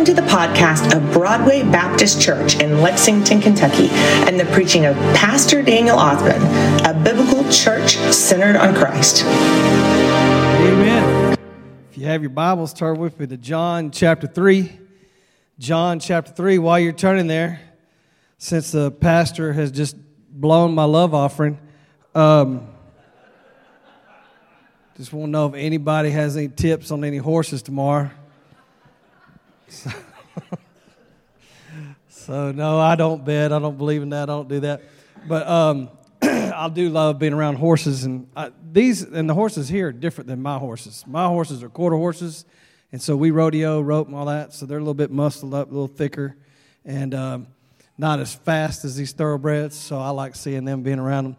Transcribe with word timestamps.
Welcome 0.00 0.16
to 0.16 0.22
the 0.22 0.28
podcast 0.28 0.96
of 0.96 1.12
Broadway 1.12 1.62
Baptist 1.62 2.22
Church 2.22 2.58
in 2.58 2.80
Lexington, 2.80 3.38
Kentucky, 3.38 3.90
and 3.90 4.40
the 4.40 4.46
preaching 4.46 4.86
of 4.86 4.96
Pastor 5.14 5.60
Daniel 5.60 5.98
Othman, 5.98 6.40
a 6.86 7.04
biblical 7.04 7.46
church 7.50 7.96
centered 7.96 8.56
on 8.56 8.74
Christ. 8.74 9.26
Amen. 9.26 11.36
If 11.90 11.98
you 11.98 12.06
have 12.06 12.22
your 12.22 12.30
Bibles, 12.30 12.72
turn 12.72 12.98
with 12.98 13.20
me 13.20 13.26
to 13.26 13.36
John 13.36 13.90
chapter 13.90 14.26
3. 14.26 14.72
John 15.58 16.00
chapter 16.00 16.32
3. 16.32 16.56
While 16.56 16.78
you're 16.78 16.94
turning 16.94 17.26
there, 17.26 17.60
since 18.38 18.70
the 18.70 18.90
pastor 18.90 19.52
has 19.52 19.70
just 19.70 19.96
blown 20.30 20.74
my 20.74 20.84
love 20.84 21.12
offering, 21.12 21.58
um, 22.14 22.66
just 24.96 25.12
want 25.12 25.26
to 25.26 25.30
know 25.30 25.48
if 25.48 25.54
anybody 25.54 26.08
has 26.08 26.38
any 26.38 26.48
tips 26.48 26.90
on 26.90 27.04
any 27.04 27.18
horses 27.18 27.60
tomorrow. 27.60 28.10
So, 29.70 29.90
so, 32.08 32.52
no, 32.52 32.78
I 32.78 32.96
don't 32.96 33.24
bet. 33.24 33.52
I 33.52 33.58
don't 33.58 33.78
believe 33.78 34.02
in 34.02 34.10
that. 34.10 34.24
I 34.24 34.32
don't 34.32 34.48
do 34.48 34.60
that. 34.60 34.82
But 35.28 35.46
um, 35.46 35.90
I 36.22 36.68
do 36.72 36.90
love 36.90 37.18
being 37.18 37.32
around 37.32 37.56
horses, 37.56 38.04
and 38.04 38.28
I, 38.36 38.50
these 38.72 39.02
and 39.02 39.30
the 39.30 39.34
horses 39.34 39.68
here 39.68 39.88
are 39.88 39.92
different 39.92 40.28
than 40.28 40.42
my 40.42 40.58
horses. 40.58 41.04
My 41.06 41.28
horses 41.28 41.62
are 41.62 41.68
quarter 41.68 41.96
horses, 41.96 42.44
and 42.92 43.00
so 43.00 43.16
we 43.16 43.30
rodeo, 43.30 43.80
rope, 43.80 44.08
and 44.08 44.16
all 44.16 44.26
that. 44.26 44.52
So 44.52 44.66
they're 44.66 44.78
a 44.78 44.80
little 44.80 44.94
bit 44.94 45.10
muscled 45.10 45.54
up, 45.54 45.68
a 45.68 45.70
little 45.70 45.88
thicker, 45.88 46.36
and 46.84 47.14
um, 47.14 47.46
not 47.96 48.18
as 48.18 48.34
fast 48.34 48.84
as 48.84 48.96
these 48.96 49.12
thoroughbreds. 49.12 49.76
So 49.76 49.98
I 49.98 50.10
like 50.10 50.34
seeing 50.34 50.64
them 50.64 50.82
being 50.82 50.98
around 50.98 51.24
them. 51.24 51.36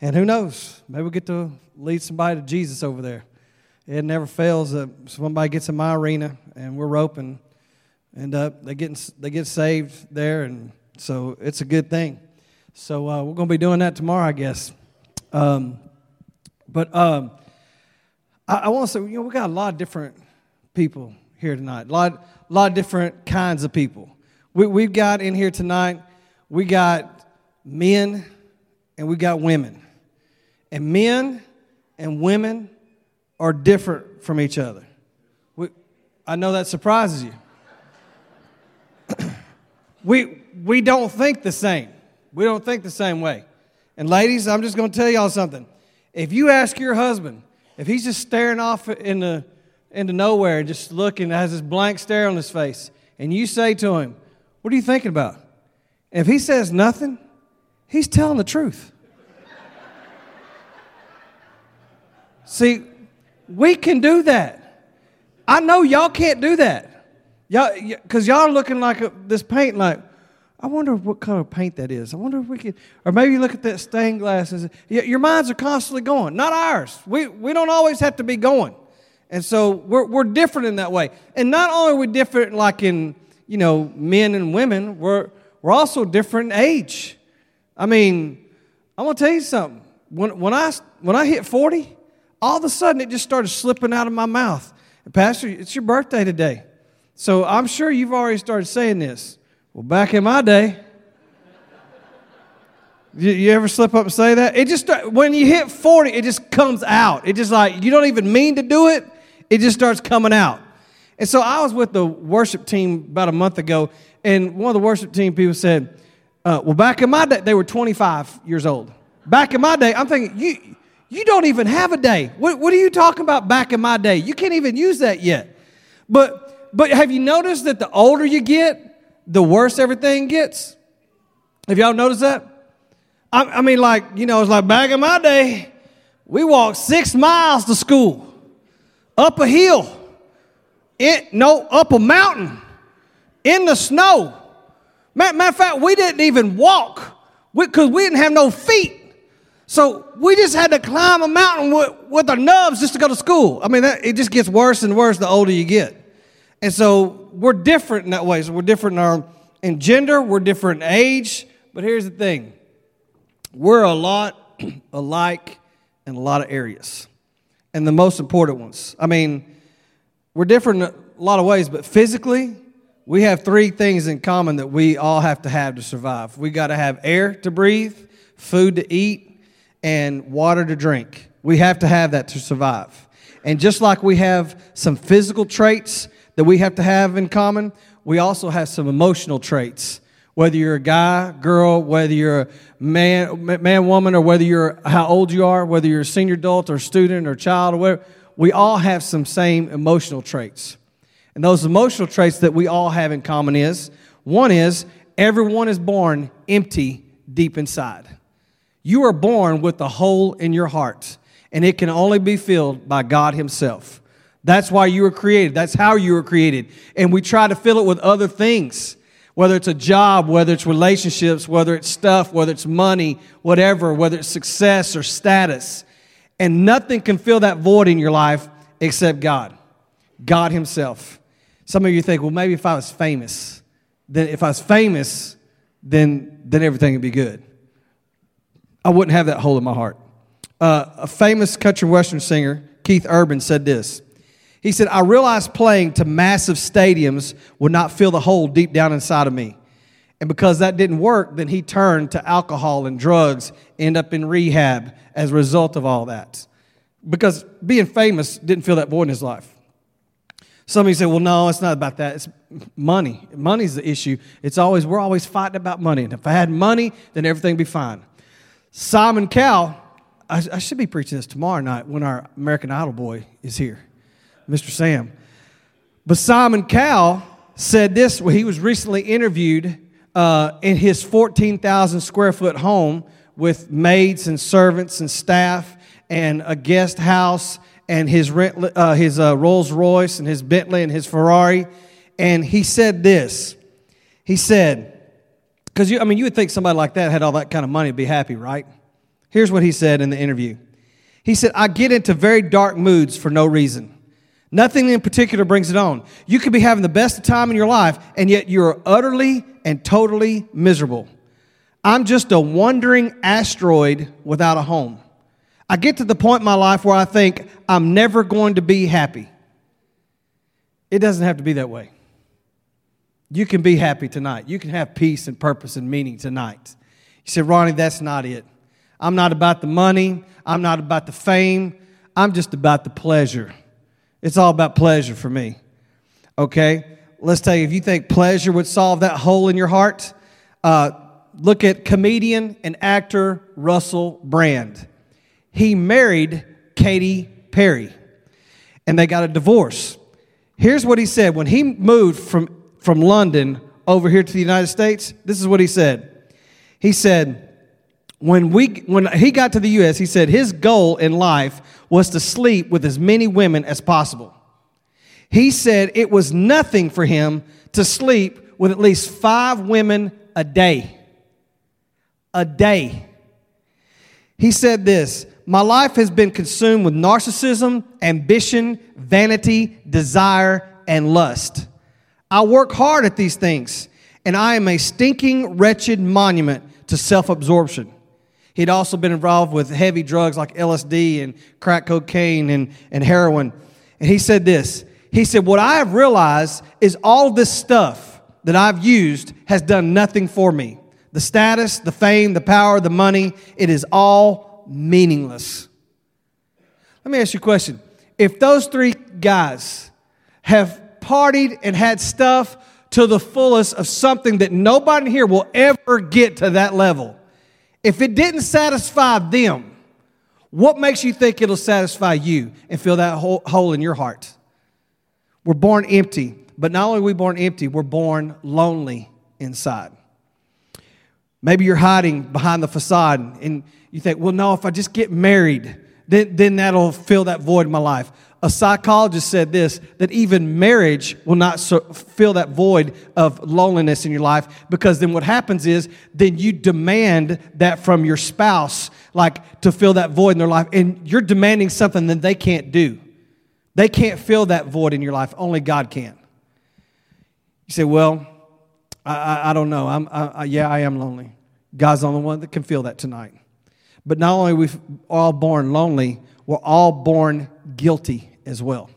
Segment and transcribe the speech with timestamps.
[0.00, 0.82] And who knows?
[0.88, 3.24] Maybe we'll get to lead somebody to Jesus over there.
[3.86, 7.38] It never fails that somebody gets in my arena and we're roping,
[8.14, 12.20] and they get they get saved there, and so it's a good thing.
[12.72, 14.72] So uh, we're going to be doing that tomorrow, I guess.
[15.32, 15.78] Um,
[16.68, 17.30] but um,
[18.48, 20.16] I, I want to say, you know, we got a lot of different
[20.74, 21.88] people here tonight.
[21.88, 24.10] A lot, a lot of different kinds of people.
[24.54, 26.02] We, we've got in here tonight.
[26.48, 27.28] We got
[27.64, 28.24] men
[28.98, 29.82] and we got women.
[30.72, 31.42] And men
[31.96, 32.70] and women
[33.38, 34.84] are different from each other.
[35.54, 35.68] We,
[36.26, 37.32] I know that surprises you.
[40.04, 41.88] We, we don't think the same.
[42.32, 43.44] We don't think the same way.
[43.96, 45.66] And ladies, I'm just going to tell y'all something.
[46.12, 47.42] If you ask your husband,
[47.78, 49.44] if he's just staring off into,
[49.90, 53.98] into nowhere just looking, has this blank stare on his face, and you say to
[53.98, 54.16] him,
[54.62, 55.36] What are you thinking about?
[56.12, 57.18] And if he says nothing,
[57.88, 58.92] he's telling the truth.
[62.44, 62.82] See,
[63.48, 64.60] we can do that.
[65.46, 66.93] I know y'all can't do that.
[67.48, 70.00] Y'all, because y'all looking like a, this paint, like,
[70.58, 72.14] I wonder what color paint that is.
[72.14, 72.74] I wonder if we could,
[73.04, 76.54] or maybe you look at that stained glass and your minds are constantly going, not
[76.54, 76.98] ours.
[77.06, 78.74] We, we don't always have to be going.
[79.28, 81.10] And so we're, we're different in that way.
[81.36, 83.14] And not only are we different like in,
[83.46, 85.30] you know, men and women, we're,
[85.60, 87.18] we're also different in age.
[87.76, 88.42] I mean,
[88.96, 89.82] I'm going to tell you something.
[90.08, 91.94] When, when, I, when I hit 40,
[92.40, 94.72] all of a sudden it just started slipping out of my mouth.
[95.12, 96.62] Pastor, it's your birthday today.
[97.14, 99.38] So I'm sure you've already started saying this.
[99.72, 100.78] Well, back in my day,
[103.16, 104.56] you, you, ever slip up and say that?
[104.56, 107.28] It just when you hit 40, it just comes out.
[107.28, 109.06] It just like you don't even mean to do it.
[109.48, 110.60] It just starts coming out.
[111.16, 113.90] And so I was with the worship team about a month ago,
[114.24, 116.00] and one of the worship team people said,
[116.44, 118.90] uh, "Well, back in my day, they were 25 years old.
[119.24, 120.76] Back in my day, I'm thinking you
[121.08, 122.32] you don't even have a day.
[122.38, 124.16] What, what are you talking about back in my day?
[124.16, 125.56] You can't even use that yet.
[126.08, 126.43] But,
[126.74, 130.76] but have you noticed that the older you get, the worse everything gets?
[131.68, 132.46] Have y'all noticed that?
[133.32, 135.72] I, I mean, like, you know, it's like back in my day,
[136.26, 138.34] we walked six miles to school,
[139.16, 139.88] up a hill,
[140.98, 142.60] in, no, up a mountain,
[143.44, 144.34] in the snow.
[145.14, 147.16] Matter, matter of fact, we didn't even walk
[147.54, 149.00] because we, we didn't have no feet.
[149.66, 153.08] So we just had to climb a mountain with, with our nubs just to go
[153.08, 153.60] to school.
[153.62, 156.03] I mean, that, it just gets worse and worse the older you get.
[156.64, 158.40] And so we're different in that way.
[158.40, 159.22] So we're different in, our,
[159.62, 161.46] in gender, we're different in age.
[161.74, 162.54] But here's the thing
[163.52, 164.62] we're a lot
[164.94, 165.58] alike
[166.06, 167.06] in a lot of areas,
[167.74, 168.96] and the most important ones.
[168.98, 169.44] I mean,
[170.32, 172.56] we're different in a lot of ways, but physically,
[173.04, 176.38] we have three things in common that we all have to have to survive.
[176.38, 179.38] We got to have air to breathe, food to eat,
[179.82, 181.28] and water to drink.
[181.42, 183.06] We have to have that to survive.
[183.44, 187.72] And just like we have some physical traits that we have to have in common,
[188.04, 190.00] we also have some emotional traits.
[190.34, 192.48] Whether you're a guy, girl, whether you're a
[192.80, 196.70] man, man, woman, or whether you're how old you are, whether you're a senior adult
[196.70, 198.04] or student or child or whatever,
[198.36, 200.76] we all have some same emotional traits.
[201.34, 203.90] And those emotional traits that we all have in common is
[204.24, 208.08] one is everyone is born empty deep inside.
[208.82, 211.16] You are born with a hole in your heart,
[211.52, 214.02] and it can only be filled by God Himself.
[214.44, 215.54] That's why you were created.
[215.54, 216.68] That's how you were created.
[216.94, 218.96] And we try to fill it with other things,
[219.32, 224.18] whether it's a job, whether it's relationships, whether it's stuff, whether it's money, whatever, whether
[224.18, 225.84] it's success or status.
[226.38, 228.46] And nothing can fill that void in your life
[228.80, 229.56] except God,
[230.22, 231.18] God Himself.
[231.64, 233.62] Some of you think, well, maybe if I was famous,
[234.08, 235.36] then if I was famous,
[235.82, 237.42] then, then everything would be good.
[238.84, 239.96] I wouldn't have that hole in my heart.
[240.60, 244.02] Uh, a famous country western singer, Keith Urban, said this.
[244.64, 248.94] He said, I realized playing to massive stadiums would not fill the hole deep down
[248.94, 249.58] inside of me.
[250.22, 254.24] And because that didn't work, then he turned to alcohol and drugs, end up in
[254.24, 256.46] rehab as a result of all that.
[257.06, 259.46] Because being famous didn't fill that void in his life.
[260.64, 262.14] Some of you say, well, no, it's not about that.
[262.14, 262.28] It's
[262.74, 263.28] money.
[263.34, 264.16] Money's the issue.
[264.42, 266.04] It's always, we're always fighting about money.
[266.04, 268.02] And if I had money, then everything would be fine.
[268.70, 269.76] Simon Cowell,
[270.30, 273.84] I, I should be preaching this tomorrow night when our American Idol boy is here.
[274.48, 274.70] Mr.
[274.70, 275.12] Sam.
[276.06, 277.22] But Simon Cowell
[277.54, 279.78] said this he was recently interviewed
[280.14, 283.04] uh, in his 14,000 square foot home
[283.36, 285.76] with maids and servants and staff
[286.08, 287.58] and a guest house
[287.88, 291.66] and his, rent, uh, his uh, Rolls Royce and his Bentley and his Ferrari.
[292.18, 293.56] And he said this.
[294.24, 295.10] He said,
[295.66, 297.90] because I mean, you would think somebody like that had all that kind of money
[297.90, 298.66] to be happy, right?
[299.30, 300.56] Here's what he said in the interview.
[301.24, 303.98] He said, I get into very dark moods for no reason.
[304.54, 306.04] Nothing in particular brings it on.
[306.26, 309.84] You could be having the best time in your life, and yet you're utterly and
[309.84, 311.08] totally miserable.
[311.82, 315.00] I'm just a wandering asteroid without a home.
[315.68, 318.62] I get to the point in my life where I think I'm never going to
[318.62, 319.28] be happy.
[320.88, 321.90] It doesn't have to be that way.
[323.32, 324.48] You can be happy tonight.
[324.48, 326.76] You can have peace and purpose and meaning tonight.
[327.24, 328.44] You said, Ronnie, that's not it.
[329.00, 330.22] I'm not about the money.
[330.46, 331.76] I'm not about the fame.
[332.14, 333.52] I'm just about the pleasure.
[334.24, 335.56] It's all about pleasure for me.
[336.38, 336.96] Okay?
[337.20, 340.14] Let's tell you, if you think pleasure would solve that hole in your heart,
[340.64, 340.92] uh,
[341.38, 344.88] look at comedian and actor Russell Brand.
[345.52, 346.42] He married
[346.74, 347.92] Katy Perry,
[348.86, 349.98] and they got a divorce.
[350.56, 354.68] Here's what he said when he moved from, from London over here to the United
[354.68, 355.12] States.
[355.26, 356.32] This is what he said.
[356.78, 357.54] He said,
[358.20, 362.10] when, we, when he got to the U.S., he said his goal in life was
[362.10, 364.34] to sleep with as many women as possible.
[365.28, 367.42] He said it was nothing for him
[367.72, 370.98] to sleep with at least five women a day.
[372.32, 373.06] A day.
[374.38, 381.66] He said this My life has been consumed with narcissism, ambition, vanity, desire, and lust.
[382.30, 383.88] I work hard at these things,
[384.24, 387.92] and I am a stinking, wretched monument to self absorption.
[388.54, 393.52] He'd also been involved with heavy drugs like LSD and crack cocaine and, and heroin.
[394.00, 398.56] And he said this He said, What I have realized is all this stuff that
[398.56, 400.78] I've used has done nothing for me.
[401.12, 405.68] The status, the fame, the power, the money, it is all meaningless.
[407.04, 407.80] Let me ask you a question.
[408.18, 409.90] If those three guys
[410.42, 412.56] have partied and had stuff
[412.90, 417.18] to the fullest of something that nobody here will ever get to that level,
[417.84, 419.76] if it didn't satisfy them,
[420.50, 424.32] what makes you think it'll satisfy you and fill that hole in your heart?
[425.44, 429.92] We're born empty, but not only are we born empty, we're born lonely inside.
[431.42, 435.12] Maybe you're hiding behind the facade and you think, well, no, if I just get
[435.12, 435.76] married,
[436.08, 438.10] then, then that'll fill that void in my life.
[438.44, 444.04] A psychologist said this that even marriage will not so, fill that void of loneliness
[444.04, 448.90] in your life because then what happens is then you demand that from your spouse,
[449.14, 452.70] like to fill that void in their life, and you're demanding something that they can't
[452.70, 453.00] do.
[453.76, 456.14] They can't fill that void in your life, only God can.
[457.66, 458.26] You say, Well,
[459.06, 459.88] I, I, I don't know.
[459.88, 461.32] I'm, I, yeah, I am lonely.
[461.74, 463.32] God's the only one that can fill that tonight.
[464.04, 464.68] But not only are we
[465.08, 468.90] all born lonely, we're all born guilty as well.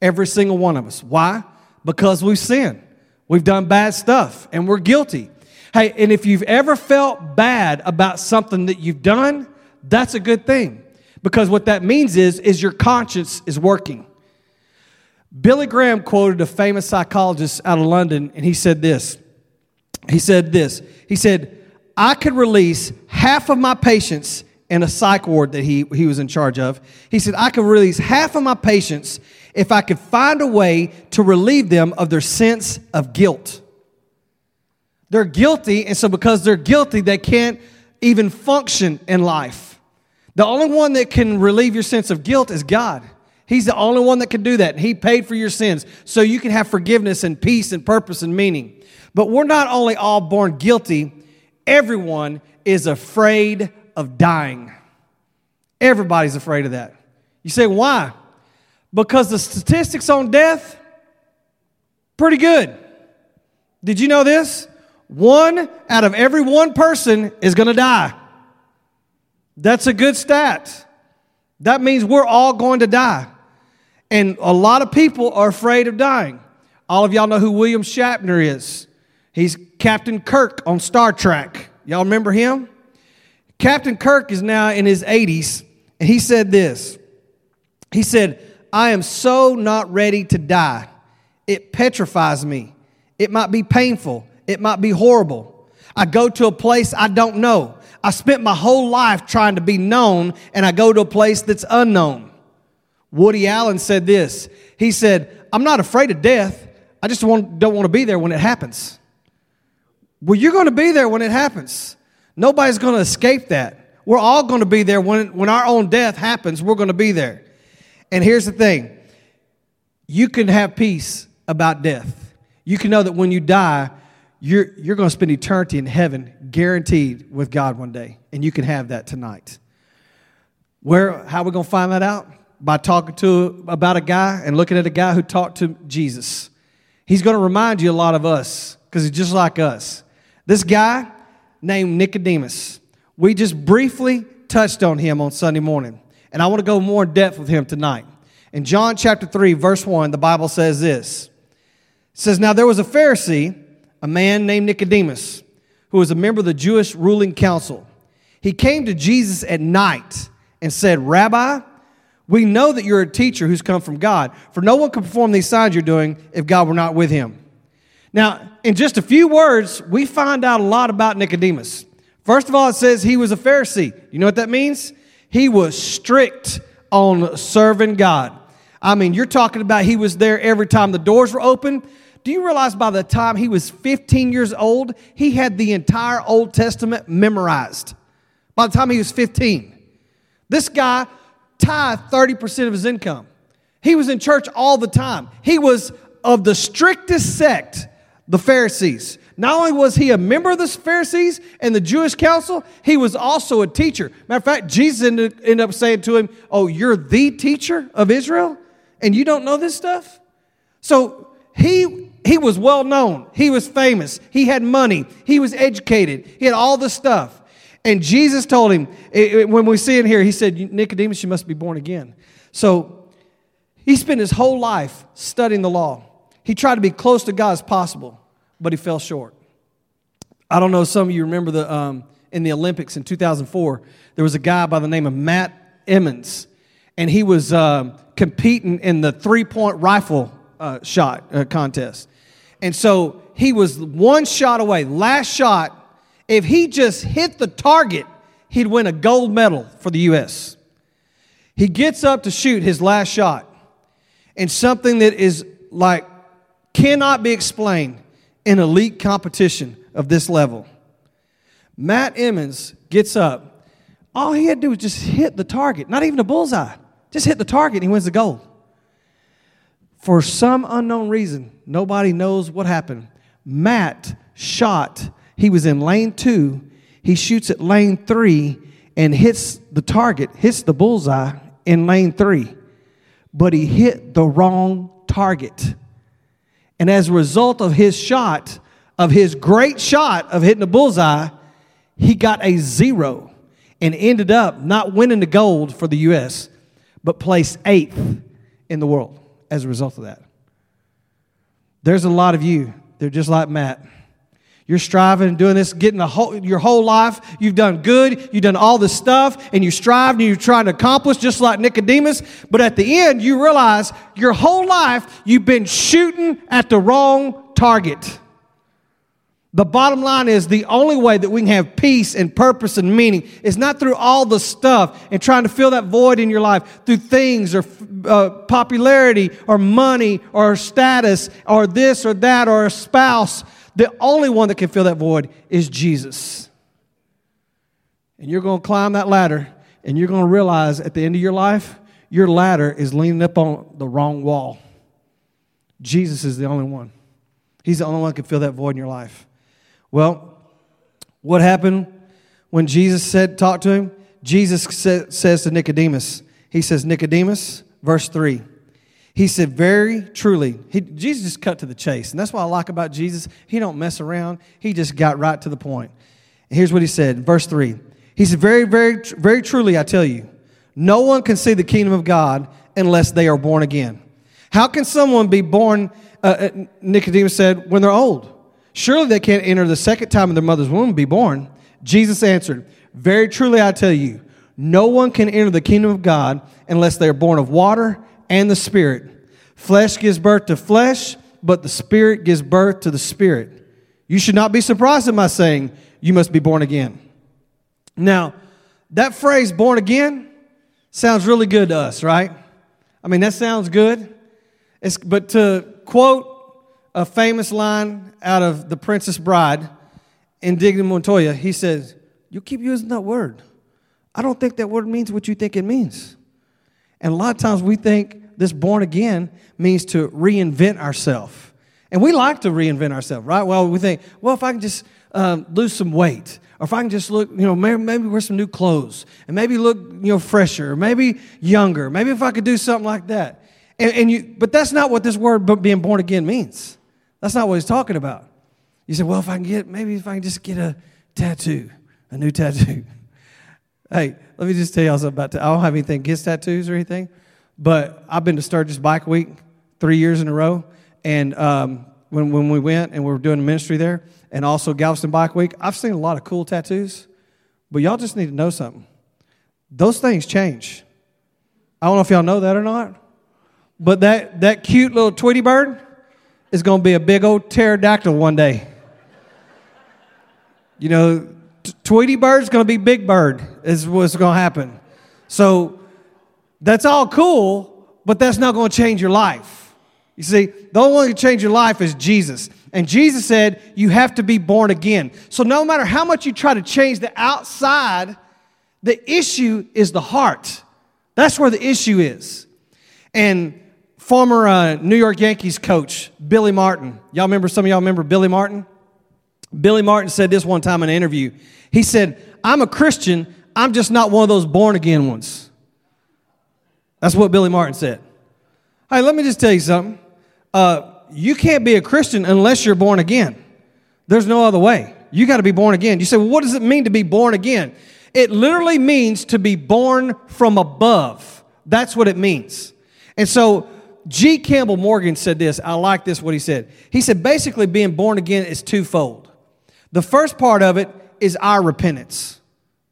[0.00, 1.02] Every single one of us.
[1.02, 1.42] Why?
[1.84, 2.82] Because we've sinned.
[3.28, 5.30] We've done bad stuff and we're guilty.
[5.72, 9.46] Hey, and if you've ever felt bad about something that you've done,
[9.82, 10.82] that's a good thing.
[11.22, 14.06] Because what that means is is your conscience is working.
[15.38, 19.18] Billy Graham quoted a famous psychologist out of London and he said this.
[20.08, 20.82] He said this.
[21.08, 21.58] He said,
[21.96, 26.18] "I could release half of my patients in a psych ward that he, he was
[26.18, 26.80] in charge of.
[27.10, 29.20] He said, I could release half of my patients
[29.54, 33.60] if I could find a way to relieve them of their sense of guilt.
[35.08, 37.60] They're guilty, and so because they're guilty, they can't
[38.00, 39.78] even function in life.
[40.34, 43.02] The only one that can relieve your sense of guilt is God.
[43.46, 44.78] He's the only one that can do that.
[44.78, 48.36] He paid for your sins so you can have forgiveness and peace and purpose and
[48.36, 48.82] meaning.
[49.14, 51.12] But we're not only all born guilty,
[51.66, 54.72] everyone is afraid of dying.
[55.80, 56.94] Everybody's afraid of that.
[57.42, 58.12] You say, why?
[58.92, 60.78] Because the statistics on death,
[62.16, 62.76] pretty good.
[63.82, 64.68] Did you know this?
[65.08, 68.14] One out of every one person is going to die.
[69.56, 70.84] That's a good stat.
[71.60, 73.28] That means we're all going to die.
[74.10, 76.40] And a lot of people are afraid of dying.
[76.88, 78.86] All of y'all know who William Shatner is.
[79.32, 81.70] He's Captain Kirk on Star Trek.
[81.84, 82.68] Y'all remember him?
[83.58, 85.64] Captain Kirk is now in his 80s,
[85.98, 86.98] and he said this.
[87.90, 90.88] He said, I am so not ready to die.
[91.46, 92.74] It petrifies me.
[93.18, 94.26] It might be painful.
[94.46, 95.70] It might be horrible.
[95.94, 97.78] I go to a place I don't know.
[98.04, 101.42] I spent my whole life trying to be known, and I go to a place
[101.42, 102.30] that's unknown.
[103.10, 104.48] Woody Allen said this.
[104.78, 106.68] He said, I'm not afraid of death.
[107.02, 108.98] I just want, don't want to be there when it happens.
[110.20, 111.96] Well, you're going to be there when it happens.
[112.36, 113.86] Nobody's going to escape that.
[114.04, 116.62] We're all going to be there when, when our own death happens.
[116.62, 117.44] We're going to be there.
[118.12, 118.96] And here's the thing
[120.06, 122.34] you can have peace about death.
[122.64, 123.90] You can know that when you die,
[124.40, 128.18] you're, you're going to spend eternity in heaven, guaranteed with God one day.
[128.32, 129.58] And you can have that tonight.
[130.82, 132.28] Where, how are we going to find that out?
[132.60, 136.50] By talking to about a guy and looking at a guy who talked to Jesus.
[137.06, 140.04] He's going to remind you a lot of us because he's just like us.
[140.46, 141.10] This guy
[141.66, 142.80] named Nicodemus,
[143.16, 146.00] we just briefly touched on him on Sunday morning.
[146.32, 148.04] And I want to go more in depth with him tonight.
[148.52, 151.26] In John chapter 3, verse 1, the Bible says this.
[151.26, 151.30] It
[152.14, 153.60] says, Now there was a Pharisee,
[154.00, 155.42] a man named Nicodemus,
[155.90, 157.86] who was a member of the Jewish ruling council.
[158.40, 160.28] He came to Jesus at night
[160.62, 161.60] and said, Rabbi,
[162.28, 165.32] we know that you're a teacher who's come from God, for no one can perform
[165.32, 167.38] these signs you're doing if God were not with him.
[168.12, 171.84] Now, in just a few words, we find out a lot about Nicodemus.
[172.24, 173.92] First of all, it says he was a Pharisee.
[174.10, 174.92] You know what that means?
[175.28, 176.60] He was strict
[176.90, 178.36] on serving God.
[178.80, 181.82] I mean, you're talking about he was there every time the doors were open.
[182.24, 186.20] Do you realize by the time he was 15 years old, he had the entire
[186.22, 187.94] Old Testament memorized?
[188.54, 189.78] By the time he was 15.
[190.48, 191.06] This guy
[191.58, 193.26] tithed 30% of his income.
[193.80, 195.28] He was in church all the time.
[195.42, 195.92] He was
[196.24, 197.86] of the strictest sect,
[198.28, 199.18] the Pharisees.
[199.36, 203.14] Not only was he a member of the Pharisees and the Jewish council, he was
[203.14, 204.10] also a teacher.
[204.28, 208.56] Matter of fact, Jesus ended, up saying to him, Oh, you're the teacher of Israel?
[209.00, 210.20] And you don't know this stuff?
[210.80, 213.28] So he he was well known.
[213.32, 214.20] He was famous.
[214.30, 215.06] He had money.
[215.24, 216.26] He was educated.
[216.38, 217.40] He had all the stuff.
[217.84, 218.86] And Jesus told him,
[219.48, 222.16] when we see it here, he said, Nicodemus, you must be born again.
[222.50, 223.08] So
[223.76, 226.02] he spent his whole life studying the law.
[226.46, 228.20] He tried to be close to God as possible
[228.60, 229.34] but he fell short.
[230.50, 233.82] I don't know if some of you remember the, um, in the Olympics in 2004,
[234.14, 235.52] there was a guy by the name of Matt
[235.86, 236.46] Emmons,
[236.96, 242.08] and he was uh, competing in the three point rifle uh, shot uh, contest.
[242.62, 245.72] And so he was one shot away, last shot.
[246.26, 248.06] If he just hit the target,
[248.48, 250.56] he'd win a gold medal for the U.S.
[251.54, 253.46] He gets up to shoot his last shot,
[254.36, 256.06] and something that is like
[256.76, 258.02] cannot be explained
[258.44, 260.66] in elite competition of this level.
[261.74, 263.64] Matt Emmons gets up.
[264.14, 266.76] All he had to do was just hit the target, not even a bullseye.
[267.10, 268.46] Just hit the target and he wins the gold.
[270.02, 273.08] For some unknown reason, nobody knows what happened.
[273.42, 276.60] Matt shot, he was in lane two.
[277.02, 278.58] He shoots at lane three
[278.98, 282.54] and hits the target, hits the bullseye in lane three.
[283.32, 285.74] But he hit the wrong target.
[286.78, 288.58] And as a result of his shot,
[288.98, 291.28] of his great shot of hitting the bullseye,
[291.96, 293.30] he got a zero
[293.80, 296.48] and ended up not winning the gold for the U.S.,
[297.04, 298.20] but placed eighth
[298.68, 300.22] in the world as a result of that.
[301.82, 303.86] There's a lot of you, they're just like Matt.
[304.68, 307.20] You're striving and doing this, getting the whole, your whole life.
[307.38, 308.30] You've done good.
[308.32, 311.60] You've done all this stuff, and you strive and you're trying to accomplish, just like
[311.60, 312.22] Nicodemus.
[312.50, 317.54] But at the end, you realize your whole life you've been shooting at the wrong
[317.54, 318.18] target.
[319.54, 322.94] The bottom line is the only way that we can have peace and purpose and
[322.94, 326.42] meaning is not through all the stuff and trying to fill that void in your
[326.42, 327.64] life through things or
[328.04, 333.44] uh, popularity or money or status or this or that or a spouse
[333.76, 336.48] the only one that can fill that void is Jesus.
[338.18, 339.48] And you're going to climb that ladder
[339.84, 341.78] and you're going to realize at the end of your life,
[342.08, 344.58] your ladder is leaning up on the wrong wall.
[345.80, 346.90] Jesus is the only one.
[347.62, 349.26] He's the only one that can fill that void in your life.
[349.90, 350.38] Well,
[351.20, 351.86] what happened
[352.50, 353.92] when Jesus said, talk to him?
[354.22, 358.40] Jesus says to Nicodemus, he says, Nicodemus, verse 3.
[359.16, 360.58] He said, Very truly.
[360.68, 362.10] He, Jesus just cut to the chase.
[362.10, 363.28] And that's what I like about Jesus.
[363.46, 364.38] He don't mess around.
[364.60, 365.90] He just got right to the point.
[366.50, 367.76] And here's what he said, verse 3.
[368.14, 370.28] He said, Very, very, very truly, I tell you,
[370.76, 372.46] no one can see the kingdom of God
[372.76, 374.02] unless they are born again.
[374.50, 375.90] How can someone be born,
[376.22, 376.48] uh, uh,
[376.82, 378.30] Nicodemus said, when they're old?
[378.74, 381.48] Surely they can't enter the second time in their mother's womb and be born.
[381.82, 384.20] Jesus answered, Very truly I tell you,
[384.58, 388.50] no one can enter the kingdom of God unless they are born of water and
[388.50, 389.10] the Spirit.
[389.54, 393.66] Flesh gives birth to flesh, but the Spirit gives birth to the Spirit.
[394.06, 396.98] You should not be surprised at my saying, You must be born again.
[397.96, 398.34] Now,
[398.90, 400.30] that phrase, born again,
[400.90, 402.30] sounds really good to us, right?
[403.02, 404.14] I mean, that sounds good.
[404.80, 406.32] It's, but to quote
[406.94, 409.68] a famous line out of The Princess Bride,
[410.42, 411.94] Inigo Montoya, he says,
[412.30, 413.42] You keep using that word.
[414.14, 416.15] I don't think that word means what you think it means.
[417.00, 421.34] And a lot of times we think this born again means to reinvent ourselves.
[421.90, 423.42] And we like to reinvent ourselves, right?
[423.42, 426.80] Well, we think, well, if I can just um, lose some weight, or if I
[426.80, 430.12] can just look, you know, maybe, maybe wear some new clothes, and maybe look, you
[430.12, 433.44] know, fresher, maybe younger, maybe if I could do something like that.
[433.78, 436.76] And, and you, but that's not what this word being born again means.
[437.20, 438.28] That's not what he's talking about.
[438.86, 440.76] You say, well, if I can get, maybe if I can just get a
[441.14, 441.70] tattoo,
[442.10, 442.84] a new tattoo.
[443.90, 445.42] Hey, let me just tell y'all something about that.
[445.42, 447.08] I don't have anything against tattoos or anything,
[447.56, 449.28] but I've been to Sturgis Bike Week
[449.78, 450.64] three years in a row.
[451.04, 454.02] And um, when, when we went and we were doing ministry there,
[454.32, 457.06] and also Galveston Bike Week, I've seen a lot of cool tattoos,
[457.70, 458.86] but y'all just need to know something.
[459.70, 460.82] Those things change.
[461.80, 463.00] I don't know if y'all know that or not,
[463.78, 465.80] but that, that cute little Tweety bird
[466.50, 468.66] is going to be a big old pterodactyl one day.
[470.78, 471.35] You know,
[471.84, 474.80] Tweety Bird's going to be Big Bird, is what's going to happen.
[475.28, 475.80] So
[476.60, 479.74] that's all cool, but that's not going to change your life.
[480.16, 482.48] You see, the only one who can change your life is Jesus.
[482.72, 485.12] And Jesus said, You have to be born again.
[485.28, 488.16] So no matter how much you try to change the outside,
[488.82, 490.62] the issue is the heart.
[491.14, 492.46] That's where the issue is.
[493.12, 493.60] And
[493.98, 498.28] former uh, New York Yankees coach, Billy Martin, y'all remember, some of y'all remember Billy
[498.28, 498.66] Martin?
[499.58, 501.32] Billy Martin said this one time in an interview.
[501.70, 505.50] He said, I'm a Christian, I'm just not one of those born again ones.
[507.00, 508.00] That's what Billy Martin said.
[508.88, 509.98] Hey, let me just tell you something.
[510.52, 513.42] Uh, you can't be a Christian unless you're born again.
[514.06, 514.94] There's no other way.
[515.10, 516.00] You got to be born again.
[516.00, 517.74] You say, well, what does it mean to be born again?
[518.14, 521.44] It literally means to be born from above.
[521.66, 522.72] That's what it means.
[523.16, 523.68] And so,
[524.08, 524.38] G.
[524.38, 525.60] Campbell Morgan said this.
[525.62, 526.70] I like this, what he said.
[526.90, 529.25] He said, basically, being born again is twofold.
[529.92, 530.88] The first part of it
[531.20, 532.40] is our repentance.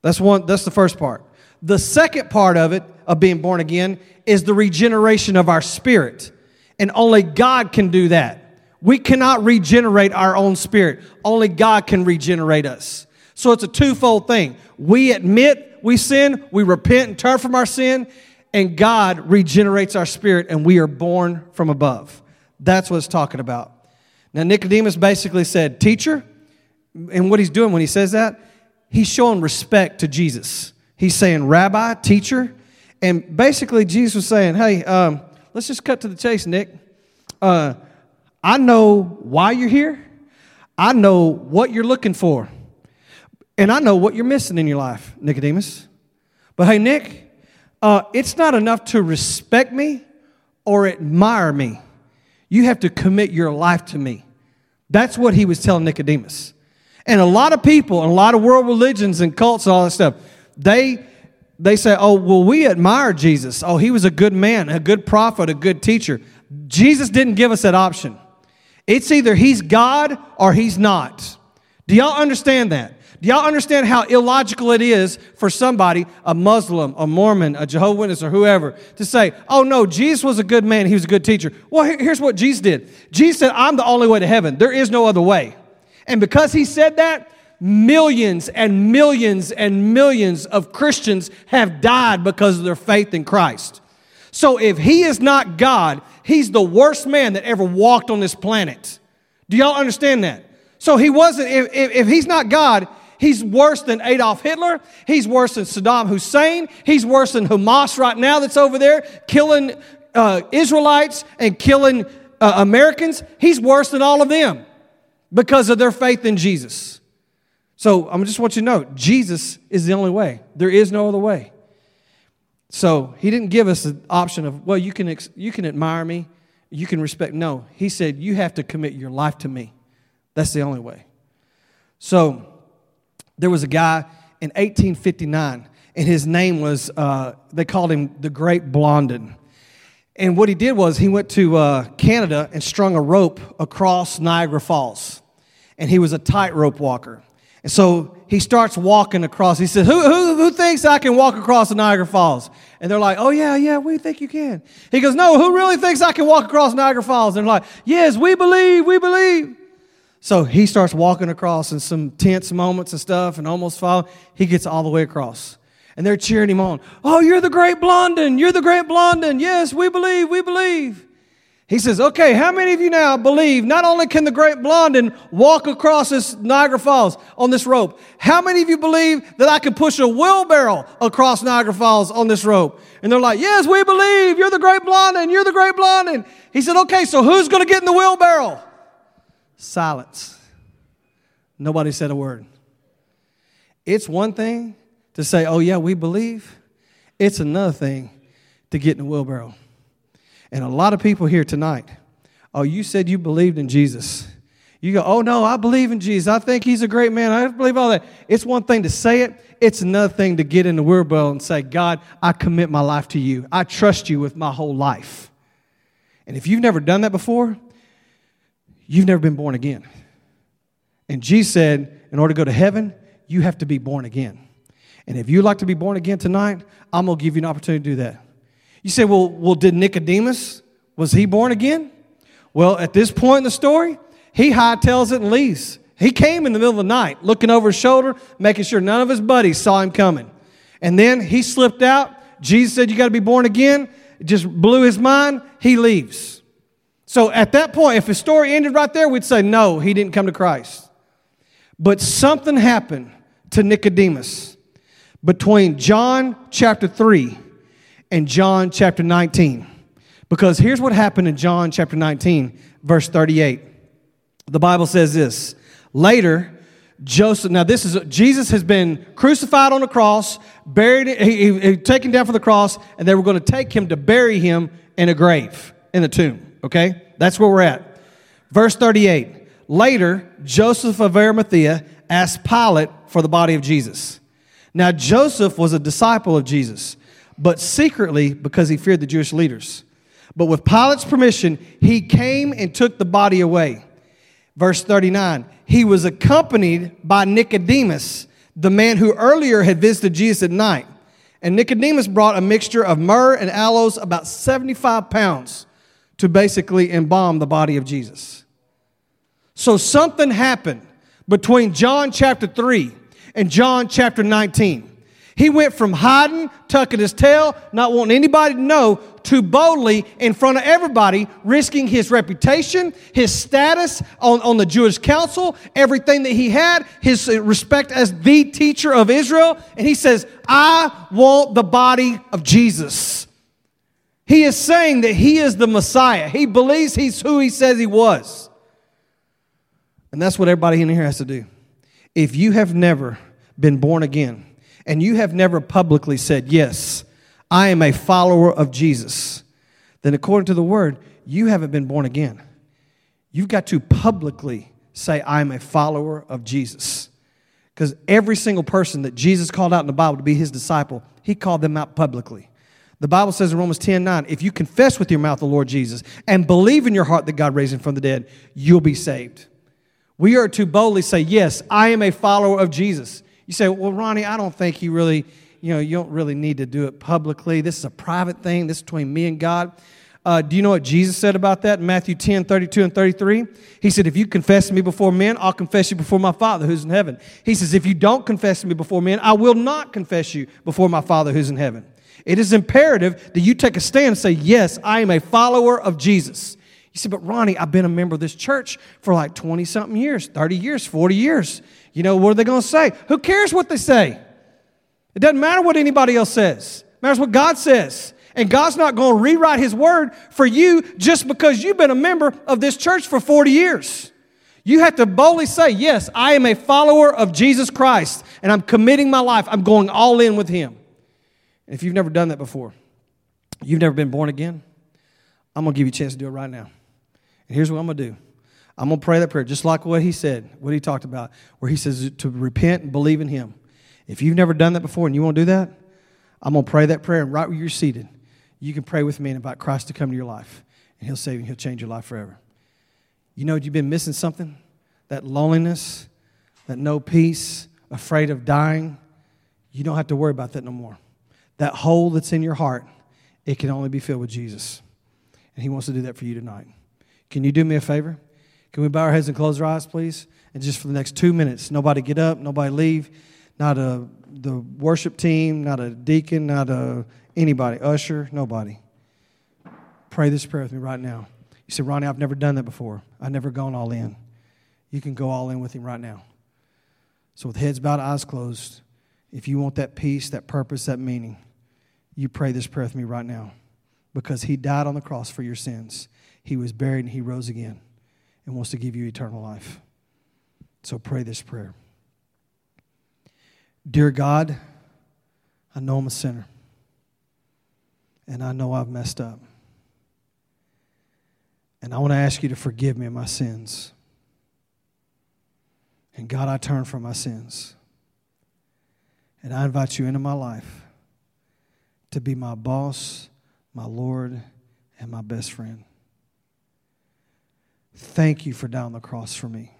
[0.02, 1.24] That's one, that's the first part.
[1.62, 6.30] The second part of it, of being born again, is the regeneration of our spirit.
[6.78, 8.40] And only God can do that.
[8.80, 11.00] We cannot regenerate our own spirit.
[11.24, 13.06] Only God can regenerate us.
[13.34, 14.56] So it's a twofold thing.
[14.78, 18.06] We admit we sin, we repent and turn from our sin,
[18.52, 22.22] and God regenerates our spirit, and we are born from above.
[22.60, 23.72] That's what it's talking about.
[24.32, 26.24] Now, Nicodemus basically said, Teacher,
[26.94, 28.40] and what he's doing when he says that,
[28.88, 30.72] he's showing respect to Jesus.
[30.96, 32.54] He's saying, Rabbi, teacher.
[33.02, 35.20] And basically, Jesus was saying, Hey, um,
[35.52, 36.70] let's just cut to the chase, Nick.
[37.42, 37.74] Uh,
[38.42, 40.04] I know why you're here,
[40.78, 42.48] I know what you're looking for,
[43.58, 45.88] and I know what you're missing in your life, Nicodemus.
[46.56, 47.32] But hey, Nick,
[47.82, 50.04] uh, it's not enough to respect me
[50.64, 51.80] or admire me.
[52.48, 54.24] You have to commit your life to me.
[54.88, 56.54] That's what he was telling Nicodemus.
[57.06, 59.84] And a lot of people, and a lot of world religions and cults and all
[59.84, 60.14] that stuff,
[60.56, 61.04] they
[61.58, 63.62] they say, "Oh, well, we admire Jesus.
[63.62, 66.20] Oh, he was a good man, a good prophet, a good teacher."
[66.66, 68.18] Jesus didn't give us that option.
[68.86, 71.36] It's either he's God or he's not.
[71.86, 72.94] Do y'all understand that?
[73.20, 77.98] Do y'all understand how illogical it is for somebody, a Muslim, a Mormon, a Jehovah's
[77.98, 81.08] Witness, or whoever, to say, oh no, Jesus was a good man, he was a
[81.08, 81.50] good teacher?
[81.70, 84.58] Well, here's what Jesus did Jesus said, I'm the only way to heaven.
[84.58, 85.56] There is no other way.
[86.06, 92.58] And because he said that, millions and millions and millions of Christians have died because
[92.58, 93.80] of their faith in Christ.
[94.30, 98.34] So if he is not God, he's the worst man that ever walked on this
[98.34, 98.98] planet.
[99.48, 100.44] Do y'all understand that?
[100.78, 102.88] So he wasn't, if, if, if he's not God,
[103.18, 104.80] He's worse than Adolf Hitler.
[105.06, 106.68] He's worse than Saddam Hussein.
[106.84, 109.72] He's worse than Hamas right now that's over there killing
[110.14, 112.04] uh, Israelites and killing
[112.40, 113.22] uh, Americans.
[113.38, 114.66] He's worse than all of them
[115.34, 117.00] because of their faith in Jesus.
[117.76, 120.40] So I just want you to know Jesus is the only way.
[120.54, 121.52] There is no other way.
[122.70, 126.28] So he didn't give us the option of, well, you can, you can admire me,
[126.70, 127.34] you can respect.
[127.34, 129.72] No, he said, you have to commit your life to me.
[130.34, 131.06] That's the only way.
[131.98, 132.46] So
[133.38, 134.04] there was a guy
[134.40, 139.36] in 1859, and his name was, uh, they called him the Great Blondin.
[140.16, 144.18] And what he did was he went to uh, Canada and strung a rope across
[144.20, 145.22] Niagara Falls.
[145.78, 147.22] And he was a tightrope walker.
[147.62, 149.58] And so he starts walking across.
[149.58, 152.50] He says, who, who, who thinks I can walk across the Niagara Falls?
[152.78, 154.62] And they're like, Oh, yeah, yeah, we think you can.
[154.90, 157.36] He goes, No, who really thinks I can walk across Niagara Falls?
[157.36, 159.56] And they're like, Yes, we believe, we believe.
[160.20, 164.08] So he starts walking across in some tense moments and stuff and almost fall.
[164.34, 165.56] He gets all the way across.
[165.96, 166.80] And they're cheering him on.
[167.04, 168.38] Oh, you're the great Blondin.
[168.38, 169.38] You're the great Blondin.
[169.38, 171.06] Yes, we believe, we believe.
[171.66, 175.14] He says, Okay, how many of you now believe not only can the great Blondin
[175.30, 179.58] walk across this Niagara Falls on this rope, how many of you believe that I
[179.58, 182.80] can push a wheelbarrow across Niagara Falls on this rope?
[183.02, 184.38] And they're like, Yes, we believe.
[184.38, 185.30] You're the great Blondin.
[185.30, 186.26] You're the great Blondin.
[186.52, 188.62] He said, Okay, so who's going to get in the wheelbarrow?
[189.56, 190.38] Silence.
[191.58, 192.44] Nobody said a word.
[193.86, 194.76] It's one thing
[195.14, 196.56] to say, Oh, yeah, we believe.
[197.18, 198.10] It's another thing
[198.70, 199.54] to get in the wheelbarrow.
[200.54, 201.88] And a lot of people here tonight,
[202.54, 204.28] oh, you said you believed in Jesus.
[204.80, 206.28] You go, oh no, I believe in Jesus.
[206.28, 207.32] I think he's a great man.
[207.32, 208.04] I believe all that.
[208.28, 211.42] It's one thing to say it, it's another thing to get in the wheelbarrow and
[211.42, 213.48] say, God, I commit my life to you.
[213.50, 215.28] I trust you with my whole life.
[216.24, 217.58] And if you've never done that before,
[218.86, 219.88] you've never been born again.
[221.08, 222.94] And Jesus said, in order to go to heaven,
[223.26, 224.38] you have to be born again.
[225.08, 227.46] And if you'd like to be born again tonight, I'm going to give you an
[227.46, 228.23] opportunity to do that.
[228.84, 230.62] You say, well, well, did Nicodemus,
[230.94, 231.90] was he born again?
[232.52, 233.98] Well, at this point in the story,
[234.30, 235.78] he hightails it and leaves.
[235.96, 239.00] He came in the middle of the night, looking over his shoulder, making sure none
[239.00, 240.30] of his buddies saw him coming.
[240.82, 242.10] And then he slipped out.
[242.42, 243.88] Jesus said, You got to be born again.
[244.20, 245.40] It just blew his mind.
[245.60, 246.42] He leaves.
[247.06, 250.12] So at that point, if his story ended right there, we'd say, No, he didn't
[250.12, 250.90] come to Christ.
[251.78, 253.12] But something happened
[253.50, 254.58] to Nicodemus
[255.24, 257.38] between John chapter 3
[258.14, 259.66] in John chapter 19.
[260.28, 263.60] Because here's what happened in John chapter 19, verse 38.
[264.46, 265.56] The Bible says this
[265.92, 266.52] Later,
[267.02, 271.76] Joseph, now this is, Jesus has been crucified on the cross, buried, he, he, he
[271.76, 274.70] taken down from the cross, and they were going to take him to bury him
[274.96, 276.52] in a grave, in a tomb.
[276.62, 277.02] Okay?
[277.18, 278.00] That's where we're at.
[278.52, 279.48] Verse 38.
[279.66, 284.20] Later, Joseph of Arimathea asked Pilate for the body of Jesus.
[284.72, 286.96] Now, Joseph was a disciple of Jesus
[287.38, 289.84] but secretly because he feared the Jewish leaders.
[290.36, 293.84] But with Pilate's permission, he came and took the body away.
[294.56, 300.50] Verse 39 He was accompanied by Nicodemus, the man who earlier had visited Jesus at
[300.50, 300.86] night.
[301.42, 305.66] And Nicodemus brought a mixture of myrrh and aloes, about 75 pounds,
[306.16, 308.44] to basically embalm the body of Jesus.
[309.54, 310.86] So something happened
[311.28, 312.92] between John chapter 3
[313.34, 314.90] and John chapter 19.
[315.36, 320.32] He went from hiding, tucking his tail, not wanting anybody to know, to boldly in
[320.32, 326.32] front of everybody, risking his reputation, his status on, on the Jewish council, everything that
[326.32, 329.58] he had, his uh, respect as the teacher of Israel.
[329.76, 333.26] And he says, I want the body of Jesus.
[334.26, 336.28] He is saying that he is the Messiah.
[336.28, 338.48] He believes he's who he says he was.
[340.12, 341.44] And that's what everybody in here has to do.
[342.14, 343.18] If you have never
[343.58, 344.46] been born again,
[344.86, 347.04] and you have never publicly said, Yes,
[347.50, 349.42] I am a follower of Jesus,
[350.02, 352.42] then according to the word, you haven't been born again.
[353.32, 357.08] You've got to publicly say, I'm a follower of Jesus.
[357.74, 361.02] Because every single person that Jesus called out in the Bible to be his disciple,
[361.22, 362.48] he called them out publicly.
[363.00, 365.66] The Bible says in Romans 10 9, if you confess with your mouth the Lord
[365.66, 368.94] Jesus and believe in your heart that God raised him from the dead, you'll be
[368.94, 369.46] saved.
[370.16, 373.23] We are to boldly say, Yes, I am a follower of Jesus.
[373.46, 375.24] You say, well, Ronnie, I don't think you really,
[375.60, 377.60] you know, you don't really need to do it publicly.
[377.60, 378.66] This is a private thing.
[378.66, 379.72] This is between me and God.
[380.26, 383.44] Uh, do you know what Jesus said about that in Matthew 10, 32 and 33?
[383.80, 386.82] He said, If you confess me before men, I'll confess you before my Father who's
[386.82, 387.18] in heaven.
[387.44, 390.88] He says, If you don't confess me before men, I will not confess you before
[390.88, 391.84] my Father who's in heaven.
[392.24, 395.78] It is imperative that you take a stand and say, Yes, I am a follower
[395.78, 396.56] of Jesus.
[396.94, 399.96] You say, But Ronnie, I've been a member of this church for like 20 something
[399.96, 401.60] years, 30 years, 40 years.
[401.92, 402.92] You know, what are they going to say?
[403.08, 404.18] Who cares what they say?
[405.14, 406.84] It doesn't matter what anybody else says.
[406.86, 408.14] It matters what God says.
[408.36, 411.96] And God's not going to rewrite His word for you just because you've been a
[411.96, 414.12] member of this church for 40 years.
[414.64, 418.62] You have to boldly say, Yes, I am a follower of Jesus Christ, and I'm
[418.62, 419.46] committing my life.
[419.48, 420.76] I'm going all in with Him.
[421.66, 422.72] And if you've never done that before,
[423.62, 424.62] you've never been born again,
[425.54, 426.70] I'm going to give you a chance to do it right now.
[427.48, 428.16] And here's what I'm going to do
[428.76, 431.30] I'm going to pray that prayer just like what he said, what he talked about,
[431.58, 433.54] where he says to repent and believe in him.
[434.06, 435.70] If you've never done that before and you want to do that,
[436.42, 438.06] I'm going to pray that prayer, and right where you're seated,
[438.60, 440.62] you can pray with me and invite Christ to come to your life,
[441.00, 442.38] and He'll save you, and He'll change your life forever.
[443.34, 444.56] You know, you've been missing something?
[445.08, 446.08] That loneliness,
[446.66, 448.98] that no peace, afraid of dying.
[449.72, 450.98] You don't have to worry about that no more.
[451.56, 452.84] That hole that's in your heart,
[453.46, 454.82] it can only be filled with Jesus.
[455.56, 456.66] And He wants to do that for you tonight.
[457.34, 458.16] Can you do me a favor?
[458.70, 460.28] Can we bow our heads and close our eyes, please?
[460.54, 463.10] And just for the next two minutes, nobody get up, nobody leave,
[463.58, 468.78] not a the worship team, not a deacon, not a anybody, usher, nobody.
[470.10, 471.26] Pray this prayer with me right now.
[471.66, 473.02] You say, Ronnie, I've never done that before.
[473.20, 474.14] I've never gone all in.
[474.92, 476.22] You can go all in with him right now.
[477.34, 478.80] So, with heads bowed, eyes closed,
[479.32, 481.36] if you want that peace, that purpose, that meaning,
[482.14, 483.54] you pray this prayer with me right now.
[484.14, 486.06] Because he died on the cross for your sins.
[486.44, 487.80] He was buried and he rose again
[488.46, 489.80] and wants to give you eternal life.
[490.82, 491.74] So, pray this prayer.
[493.90, 494.56] Dear God,
[495.74, 496.46] I know I'm a sinner.
[498.26, 499.40] And I know I've messed up.
[501.82, 503.92] And I want to ask you to forgive me of my sins.
[506.16, 507.74] And God, I turn from my sins.
[509.42, 510.82] And I invite you into my life
[512.12, 513.28] to be my boss,
[513.74, 514.40] my Lord,
[514.98, 515.84] and my best friend.
[517.94, 519.72] Thank you for down the cross for me.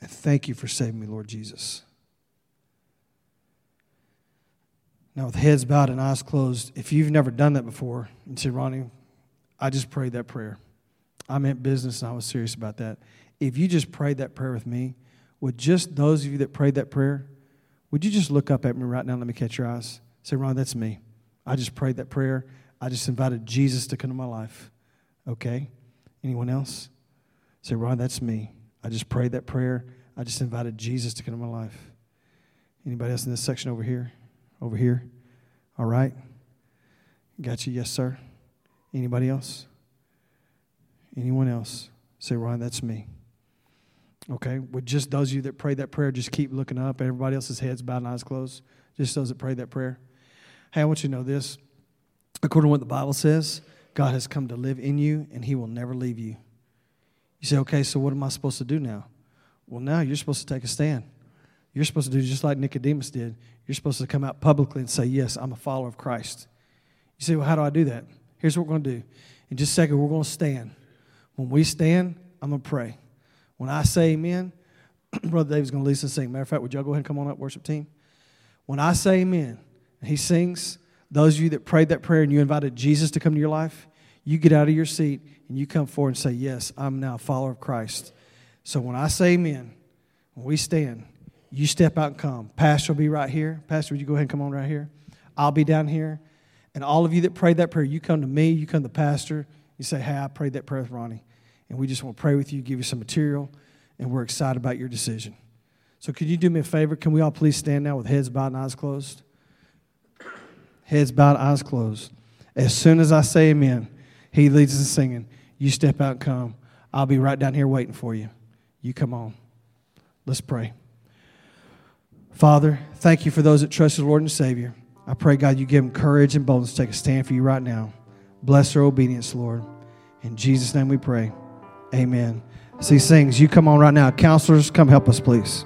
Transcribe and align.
And 0.00 0.10
thank 0.10 0.48
you 0.48 0.54
for 0.54 0.68
saving 0.68 0.98
me, 0.98 1.06
Lord 1.06 1.28
Jesus. 1.28 1.82
Now, 5.14 5.26
with 5.26 5.34
heads 5.34 5.64
bowed 5.64 5.90
and 5.90 6.00
eyes 6.00 6.22
closed, 6.22 6.72
if 6.76 6.92
you've 6.92 7.10
never 7.10 7.30
done 7.30 7.54
that 7.54 7.64
before, 7.64 8.08
and 8.26 8.38
say, 8.38 8.48
Ronnie, 8.48 8.90
I 9.58 9.68
just 9.68 9.90
prayed 9.90 10.12
that 10.12 10.24
prayer. 10.24 10.58
I 11.28 11.38
meant 11.38 11.62
business 11.62 12.02
and 12.02 12.10
I 12.10 12.14
was 12.14 12.24
serious 12.24 12.54
about 12.54 12.78
that. 12.78 12.98
If 13.38 13.58
you 13.58 13.68
just 13.68 13.92
prayed 13.92 14.18
that 14.18 14.34
prayer 14.34 14.52
with 14.52 14.66
me, 14.66 14.94
would 15.40 15.58
just 15.58 15.96
those 15.96 16.24
of 16.24 16.32
you 16.32 16.38
that 16.38 16.52
prayed 16.52 16.76
that 16.76 16.90
prayer, 16.90 17.26
would 17.90 18.04
you 18.04 18.10
just 18.10 18.30
look 18.30 18.50
up 18.50 18.64
at 18.64 18.76
me 18.76 18.84
right 18.84 19.04
now? 19.04 19.16
Let 19.16 19.26
me 19.26 19.32
catch 19.32 19.58
your 19.58 19.66
eyes. 19.66 20.00
Say, 20.22 20.36
Ron, 20.36 20.54
that's 20.56 20.74
me. 20.74 21.00
I 21.44 21.56
just 21.56 21.74
prayed 21.74 21.96
that 21.96 22.08
prayer. 22.08 22.46
I 22.80 22.88
just 22.88 23.08
invited 23.08 23.46
Jesus 23.46 23.86
to 23.88 23.96
come 23.96 24.10
to 24.10 24.16
my 24.16 24.26
life. 24.26 24.70
Okay? 25.26 25.70
Anyone 26.22 26.48
else? 26.48 26.88
Say, 27.62 27.74
Ron, 27.74 27.98
that's 27.98 28.20
me. 28.22 28.52
I 28.82 28.88
just 28.88 29.08
prayed 29.08 29.32
that 29.32 29.46
prayer. 29.46 29.84
I 30.16 30.24
just 30.24 30.40
invited 30.40 30.78
Jesus 30.78 31.14
to 31.14 31.22
come 31.22 31.34
to 31.34 31.38
my 31.38 31.46
life. 31.46 31.90
Anybody 32.86 33.12
else 33.12 33.24
in 33.24 33.30
this 33.30 33.40
section 33.40 33.70
over 33.70 33.82
here? 33.82 34.12
Over 34.60 34.76
here? 34.76 35.04
All 35.78 35.86
right. 35.86 36.12
Got 37.40 37.66
you? 37.66 37.72
Yes, 37.72 37.90
sir. 37.90 38.18
Anybody 38.94 39.28
else? 39.28 39.66
Anyone 41.16 41.48
else? 41.48 41.90
Say, 42.18 42.36
Ron, 42.36 42.60
that's 42.60 42.82
me. 42.82 43.06
Okay. 44.30 44.58
With 44.58 44.84
just 44.86 45.10
those 45.10 45.30
of 45.30 45.36
you 45.36 45.42
that 45.42 45.58
prayed 45.58 45.78
that 45.78 45.90
prayer, 45.90 46.12
just 46.12 46.32
keep 46.32 46.52
looking 46.52 46.78
up. 46.78 47.00
Everybody 47.00 47.34
else's 47.34 47.60
heads 47.60 47.82
bowed 47.82 47.98
and 47.98 48.08
eyes 48.08 48.22
closed. 48.22 48.62
Just 48.96 49.14
those 49.14 49.28
that 49.28 49.38
prayed 49.38 49.56
that 49.58 49.68
prayer. 49.68 49.98
Hey, 50.72 50.82
I 50.82 50.84
want 50.84 51.02
you 51.02 51.08
to 51.08 51.16
know 51.16 51.22
this. 51.22 51.58
According 52.42 52.68
to 52.68 52.70
what 52.70 52.80
the 52.80 52.86
Bible 52.86 53.12
says, 53.12 53.60
God 53.94 54.12
has 54.14 54.26
come 54.26 54.48
to 54.48 54.56
live 54.56 54.78
in 54.78 54.98
you 54.98 55.26
and 55.32 55.44
he 55.44 55.54
will 55.54 55.66
never 55.66 55.94
leave 55.94 56.18
you. 56.18 56.36
You 57.40 57.46
say, 57.46 57.56
okay, 57.58 57.82
so 57.82 57.98
what 57.98 58.12
am 58.12 58.22
I 58.22 58.28
supposed 58.28 58.58
to 58.58 58.64
do 58.64 58.78
now? 58.78 59.06
Well, 59.66 59.80
now 59.80 60.00
you're 60.00 60.16
supposed 60.16 60.46
to 60.46 60.54
take 60.54 60.64
a 60.64 60.68
stand. 60.68 61.04
You're 61.72 61.84
supposed 61.84 62.10
to 62.10 62.18
do 62.18 62.22
just 62.22 62.44
like 62.44 62.58
Nicodemus 62.58 63.10
did. 63.10 63.36
You're 63.66 63.74
supposed 63.74 64.00
to 64.00 64.06
come 64.06 64.24
out 64.24 64.40
publicly 64.40 64.80
and 64.80 64.90
say, 64.90 65.04
Yes, 65.04 65.36
I'm 65.36 65.52
a 65.52 65.56
follower 65.56 65.86
of 65.86 65.96
Christ. 65.96 66.48
You 67.18 67.24
say, 67.24 67.36
Well, 67.36 67.46
how 67.46 67.54
do 67.54 67.62
I 67.62 67.70
do 67.70 67.84
that? 67.84 68.04
Here's 68.38 68.58
what 68.58 68.66
we're 68.66 68.72
going 68.72 68.82
to 68.82 68.90
do. 68.96 69.02
In 69.50 69.56
just 69.56 69.72
a 69.72 69.74
second, 69.74 69.98
we're 69.98 70.08
going 70.08 70.24
to 70.24 70.28
stand. 70.28 70.72
When 71.36 71.48
we 71.48 71.64
stand, 71.64 72.16
I'm 72.42 72.50
going 72.50 72.62
to 72.62 72.68
pray. 72.68 72.98
When 73.56 73.70
I 73.70 73.82
say 73.82 74.10
amen, 74.12 74.52
Brother 75.24 75.54
David's 75.54 75.70
going 75.70 75.84
to 75.84 75.86
lead 75.86 75.92
us 75.94 76.02
and 76.02 76.10
sing. 76.10 76.32
Matter 76.32 76.42
of 76.42 76.48
fact, 76.48 76.62
would 76.62 76.74
y'all 76.74 76.82
go 76.82 76.90
ahead 76.90 76.98
and 76.98 77.06
come 77.06 77.18
on 77.18 77.28
up, 77.28 77.38
worship 77.38 77.62
team? 77.62 77.86
When 78.66 78.78
I 78.78 78.92
say 78.92 79.20
amen, 79.20 79.58
he 80.02 80.16
sings, 80.16 80.78
those 81.10 81.36
of 81.36 81.42
you 81.42 81.50
that 81.50 81.64
prayed 81.64 81.88
that 81.88 82.02
prayer 82.02 82.22
and 82.22 82.32
you 82.32 82.40
invited 82.40 82.76
Jesus 82.76 83.10
to 83.12 83.20
come 83.20 83.34
to 83.34 83.40
your 83.40 83.48
life, 83.48 83.88
you 84.24 84.38
get 84.38 84.52
out 84.52 84.68
of 84.68 84.74
your 84.74 84.86
seat 84.86 85.20
and 85.48 85.58
you 85.58 85.66
come 85.66 85.86
forward 85.86 86.10
and 86.10 86.18
say, 86.18 86.30
Yes, 86.30 86.72
I'm 86.76 87.00
now 87.00 87.16
a 87.16 87.18
follower 87.18 87.52
of 87.52 87.60
Christ. 87.60 88.12
So 88.62 88.80
when 88.80 88.94
I 88.94 89.08
say 89.08 89.32
amen, 89.32 89.74
when 90.34 90.46
we 90.46 90.56
stand, 90.56 91.04
you 91.50 91.66
step 91.66 91.98
out 91.98 92.08
and 92.08 92.18
come. 92.18 92.50
Pastor 92.54 92.92
will 92.92 92.98
be 92.98 93.08
right 93.08 93.28
here. 93.28 93.62
Pastor, 93.66 93.94
would 93.94 94.00
you 94.00 94.06
go 94.06 94.14
ahead 94.14 94.22
and 94.22 94.30
come 94.30 94.42
on 94.42 94.52
right 94.52 94.68
here? 94.68 94.90
I'll 95.36 95.50
be 95.50 95.64
down 95.64 95.88
here. 95.88 96.20
And 96.74 96.84
all 96.84 97.04
of 97.04 97.12
you 97.12 97.22
that 97.22 97.34
prayed 97.34 97.56
that 97.56 97.70
prayer, 97.70 97.84
you 97.84 97.98
come 97.98 98.20
to 98.20 98.26
me, 98.26 98.50
you 98.50 98.66
come 98.66 98.82
to 98.82 98.88
the 98.88 98.92
pastor, 98.92 99.46
you 99.78 99.84
say, 99.84 99.98
Hey, 99.98 100.16
I 100.16 100.28
prayed 100.28 100.52
that 100.52 100.66
prayer 100.66 100.82
with 100.82 100.90
Ronnie. 100.90 101.24
And 101.68 101.78
we 101.78 101.86
just 101.86 102.02
want 102.02 102.16
to 102.16 102.20
pray 102.20 102.34
with 102.34 102.52
you, 102.52 102.62
give 102.62 102.78
you 102.78 102.82
some 102.82 102.98
material, 102.98 103.50
and 103.98 104.10
we're 104.10 104.22
excited 104.22 104.56
about 104.56 104.76
your 104.76 104.88
decision. 104.88 105.36
So, 105.98 106.12
could 106.12 106.28
you 106.28 106.36
do 106.36 106.50
me 106.50 106.60
a 106.60 106.64
favor? 106.64 106.96
Can 106.96 107.12
we 107.12 107.20
all 107.20 107.30
please 107.30 107.56
stand 107.56 107.84
now 107.84 107.96
with 107.96 108.06
heads 108.06 108.28
bowed 108.28 108.48
and 108.48 108.56
eyes 108.56 108.74
closed? 108.74 109.22
Heads 110.90 111.12
bowed, 111.12 111.36
eyes 111.36 111.62
closed. 111.62 112.10
As 112.56 112.74
soon 112.74 112.98
as 112.98 113.12
I 113.12 113.20
say 113.20 113.50
amen, 113.50 113.86
he 114.32 114.48
leads 114.48 114.74
us 114.74 114.80
in 114.80 114.86
singing. 114.86 115.28
You 115.56 115.70
step 115.70 116.00
out 116.00 116.10
and 116.10 116.20
come. 116.20 116.56
I'll 116.92 117.06
be 117.06 117.20
right 117.20 117.38
down 117.38 117.54
here 117.54 117.68
waiting 117.68 117.92
for 117.92 118.12
you. 118.12 118.28
You 118.82 118.92
come 118.92 119.14
on. 119.14 119.34
Let's 120.26 120.40
pray. 120.40 120.72
Father, 122.32 122.80
thank 122.96 123.24
you 123.24 123.30
for 123.30 123.40
those 123.40 123.60
that 123.60 123.70
trust 123.70 123.98
the 123.98 124.04
Lord 124.04 124.22
and 124.22 124.30
Savior. 124.32 124.74
I 125.06 125.14
pray, 125.14 125.36
God, 125.36 125.60
you 125.60 125.64
give 125.64 125.84
them 125.84 125.92
courage 125.92 126.34
and 126.34 126.44
boldness 126.44 126.72
to 126.72 126.78
take 126.78 126.90
a 126.90 126.92
stand 126.92 127.24
for 127.24 127.34
you 127.34 127.42
right 127.42 127.62
now. 127.62 127.92
Bless 128.42 128.72
their 128.72 128.82
obedience, 128.82 129.32
Lord. 129.32 129.62
In 130.22 130.34
Jesus' 130.34 130.74
name 130.74 130.88
we 130.88 130.96
pray. 130.96 131.30
Amen. 131.94 132.42
See, 132.80 132.98
sings, 132.98 133.38
you 133.38 133.46
come 133.46 133.68
on 133.68 133.78
right 133.78 133.94
now. 133.94 134.10
Counselors, 134.10 134.72
come 134.72 134.88
help 134.88 135.08
us, 135.08 135.20
please. 135.20 135.64